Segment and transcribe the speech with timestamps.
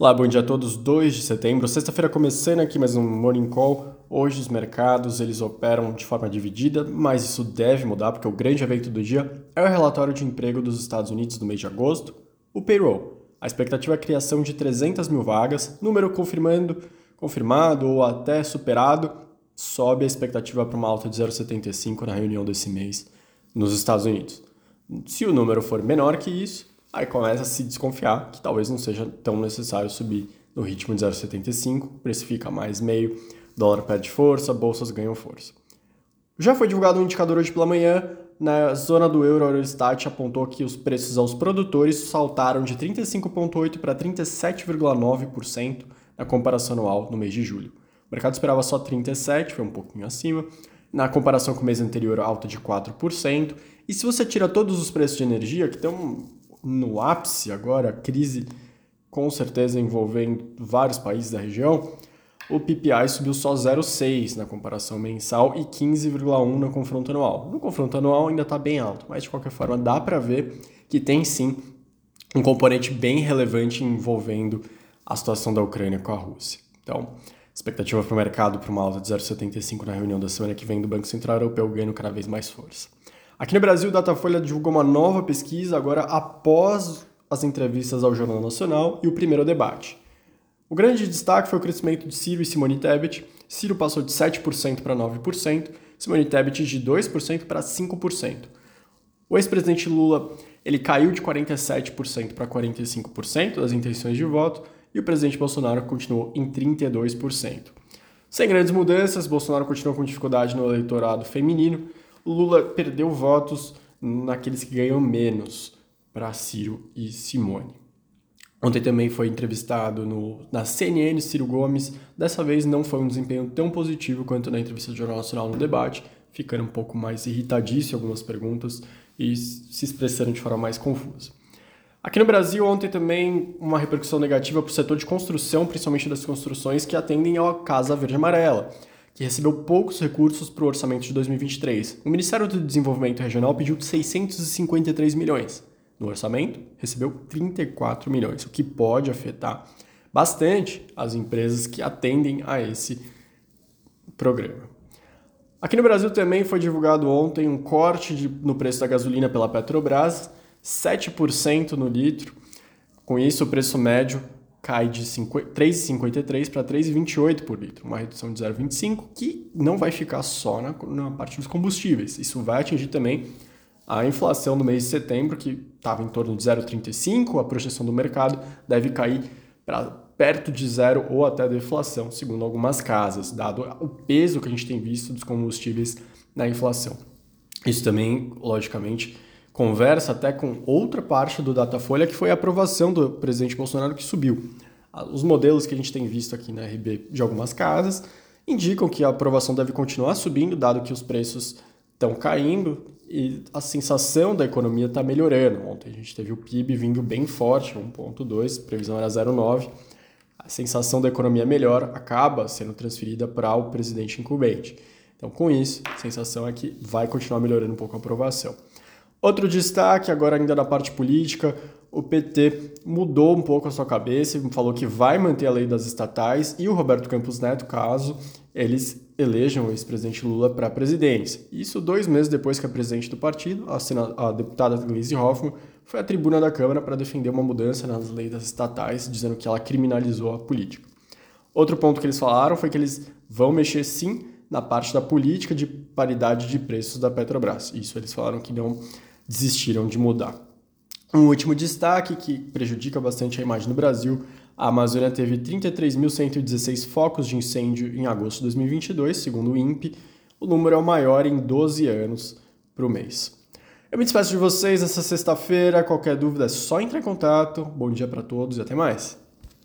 [0.00, 0.76] Olá, bom dia a todos.
[0.76, 3.96] 2 de setembro, sexta-feira começando aqui mais um Morning Call.
[4.08, 8.62] Hoje os mercados eles operam de forma dividida, mas isso deve mudar porque o grande
[8.62, 12.14] evento do dia é o relatório de emprego dos Estados Unidos do mês de agosto,
[12.54, 13.26] o payroll.
[13.40, 16.76] A expectativa é a criação de 300 mil vagas, número confirmando,
[17.16, 19.10] confirmado ou até superado,
[19.56, 23.10] sobe a expectativa para uma alta de 0,75 na reunião desse mês
[23.52, 24.44] nos Estados Unidos.
[25.06, 28.78] Se o número for menor que isso, aí começa a se desconfiar que talvez não
[28.78, 33.16] seja tão necessário subir no ritmo de 0,75, precifica mais meio,
[33.56, 35.52] dólar perde força, bolsas ganham força.
[36.38, 40.46] Já foi divulgado um indicador hoje pela manhã, na zona do euro, a Eurostat apontou
[40.46, 45.84] que os preços aos produtores saltaram de 35,8% para 37,9%
[46.16, 47.72] na comparação anual no mês de julho.
[48.08, 50.44] O mercado esperava só 37%, foi um pouquinho acima.
[50.92, 53.56] Na comparação com o mês anterior, alta de 4%.
[53.88, 56.24] E se você tira todos os preços de energia, que estão
[56.62, 58.46] no ápice agora, a crise
[59.10, 61.92] com certeza envolvendo vários países da região,
[62.50, 67.48] o PPI subiu só 0,6 na comparação mensal e 15,1 no confronto anual.
[67.50, 70.98] No confronto anual ainda está bem alto, mas de qualquer forma dá para ver que
[70.98, 71.56] tem sim
[72.34, 74.62] um componente bem relevante envolvendo
[75.04, 76.60] a situação da Ucrânia com a Rússia.
[76.82, 77.08] Então,
[77.54, 80.80] expectativa para o mercado para uma alta de 0,75 na reunião da semana que vem
[80.80, 82.88] do Banco Central Europeu ganhando cada vez mais força.
[83.38, 88.40] Aqui no Brasil, o Datafolha divulgou uma nova pesquisa agora após as entrevistas ao Jornal
[88.40, 89.96] Nacional e o primeiro debate.
[90.68, 93.24] O grande destaque foi o crescimento de Ciro e Simone Tebet.
[93.48, 98.36] Ciro passou de 7% para 9%, Simone Tebet de 2% para 5%.
[99.30, 100.32] O ex-presidente Lula
[100.64, 106.32] ele caiu de 47% para 45% das intenções de voto e o presidente Bolsonaro continuou
[106.34, 107.66] em 32%.
[108.28, 111.88] Sem grandes mudanças, Bolsonaro continuou com dificuldade no eleitorado feminino,
[112.32, 115.74] Lula perdeu votos naqueles que ganham menos
[116.12, 117.74] para Ciro e Simone.
[118.62, 121.94] Ontem também foi entrevistado no, na CNN Ciro Gomes.
[122.16, 125.56] Dessa vez não foi um desempenho tão positivo quanto na entrevista do Jornal Nacional no
[125.56, 128.82] debate, ficando um pouco mais irritadíssimo algumas perguntas
[129.16, 131.30] e se expressando de forma mais confusa.
[132.02, 136.24] Aqui no Brasil, ontem também uma repercussão negativa para o setor de construção, principalmente das
[136.24, 138.70] construções que atendem à Casa Verde Amarela
[139.18, 142.02] que recebeu poucos recursos para o orçamento de 2023.
[142.04, 145.64] O Ministério do Desenvolvimento Regional pediu 653 milhões.
[145.98, 149.68] No orçamento, recebeu 34 milhões, o que pode afetar
[150.12, 153.00] bastante as empresas que atendem a esse
[154.16, 154.70] programa.
[155.60, 159.48] Aqui no Brasil também foi divulgado ontem um corte de, no preço da gasolina pela
[159.48, 160.30] Petrobras,
[160.62, 162.36] 7% no litro.
[163.04, 164.22] Com isso, o preço médio
[164.68, 170.22] cai de 3,53 para 3,28 por litro, uma redução de 0,25, que não vai ficar
[170.22, 172.18] só na, na parte dos combustíveis.
[172.18, 173.28] Isso vai atingir também
[173.86, 177.90] a inflação do mês de setembro, que estava em torno de 0,35, a projeção do
[177.94, 179.22] mercado deve cair
[179.64, 184.50] para perto de zero ou até deflação, segundo algumas casas, dado o peso que a
[184.50, 185.96] gente tem visto dos combustíveis
[186.36, 186.98] na inflação.
[187.64, 189.16] Isso também, logicamente,
[189.58, 194.04] conversa até com outra parte do Datafolha, que foi a aprovação do presidente Bolsonaro que
[194.04, 194.50] subiu.
[195.12, 198.04] Os modelos que a gente tem visto aqui na RB de algumas casas
[198.46, 201.56] indicam que a aprovação deve continuar subindo, dado que os preços
[201.92, 205.66] estão caindo e a sensação da economia está melhorando.
[205.66, 209.68] Ontem a gente teve o PIB vindo bem forte, 1,2, previsão era 0,9.
[210.38, 214.76] A sensação da economia melhor acaba sendo transferida para o presidente incumbente.
[215.16, 218.54] Então, com isso, a sensação é que vai continuar melhorando um pouco a aprovação.
[219.20, 221.54] Outro destaque, agora ainda da parte política,
[221.90, 225.66] o PT mudou um pouco a sua cabeça e falou que vai manter a lei
[225.66, 228.16] das estatais e o Roberto Campos Neto, caso
[228.54, 231.40] eles elejam o ex-presidente Lula para presidência.
[231.50, 235.52] Isso dois meses depois que a presidente do partido, a, a deputada Gleisi Hoffmann,
[235.84, 239.48] foi à tribuna da Câmara para defender uma mudança nas leis das estatais, dizendo que
[239.48, 240.86] ela criminalizou a política.
[241.54, 245.54] Outro ponto que eles falaram foi que eles vão mexer sim na parte da política
[245.54, 247.72] de paridade de preços da Petrobras.
[247.74, 248.78] Isso eles falaram que não
[249.28, 250.34] desistiram de mudar.
[251.12, 254.24] Um último destaque que prejudica bastante a imagem do Brasil:
[254.56, 259.94] a Amazônia teve 33.116 focos de incêndio em agosto de 2022, segundo o INPE.
[260.40, 262.36] O número é o maior em 12 anos
[262.74, 263.36] para o mês.
[263.90, 265.82] Eu me despeço de vocês essa sexta-feira.
[265.82, 267.64] Qualquer dúvida é só entrar em contato.
[267.64, 269.18] Bom dia para todos e até mais.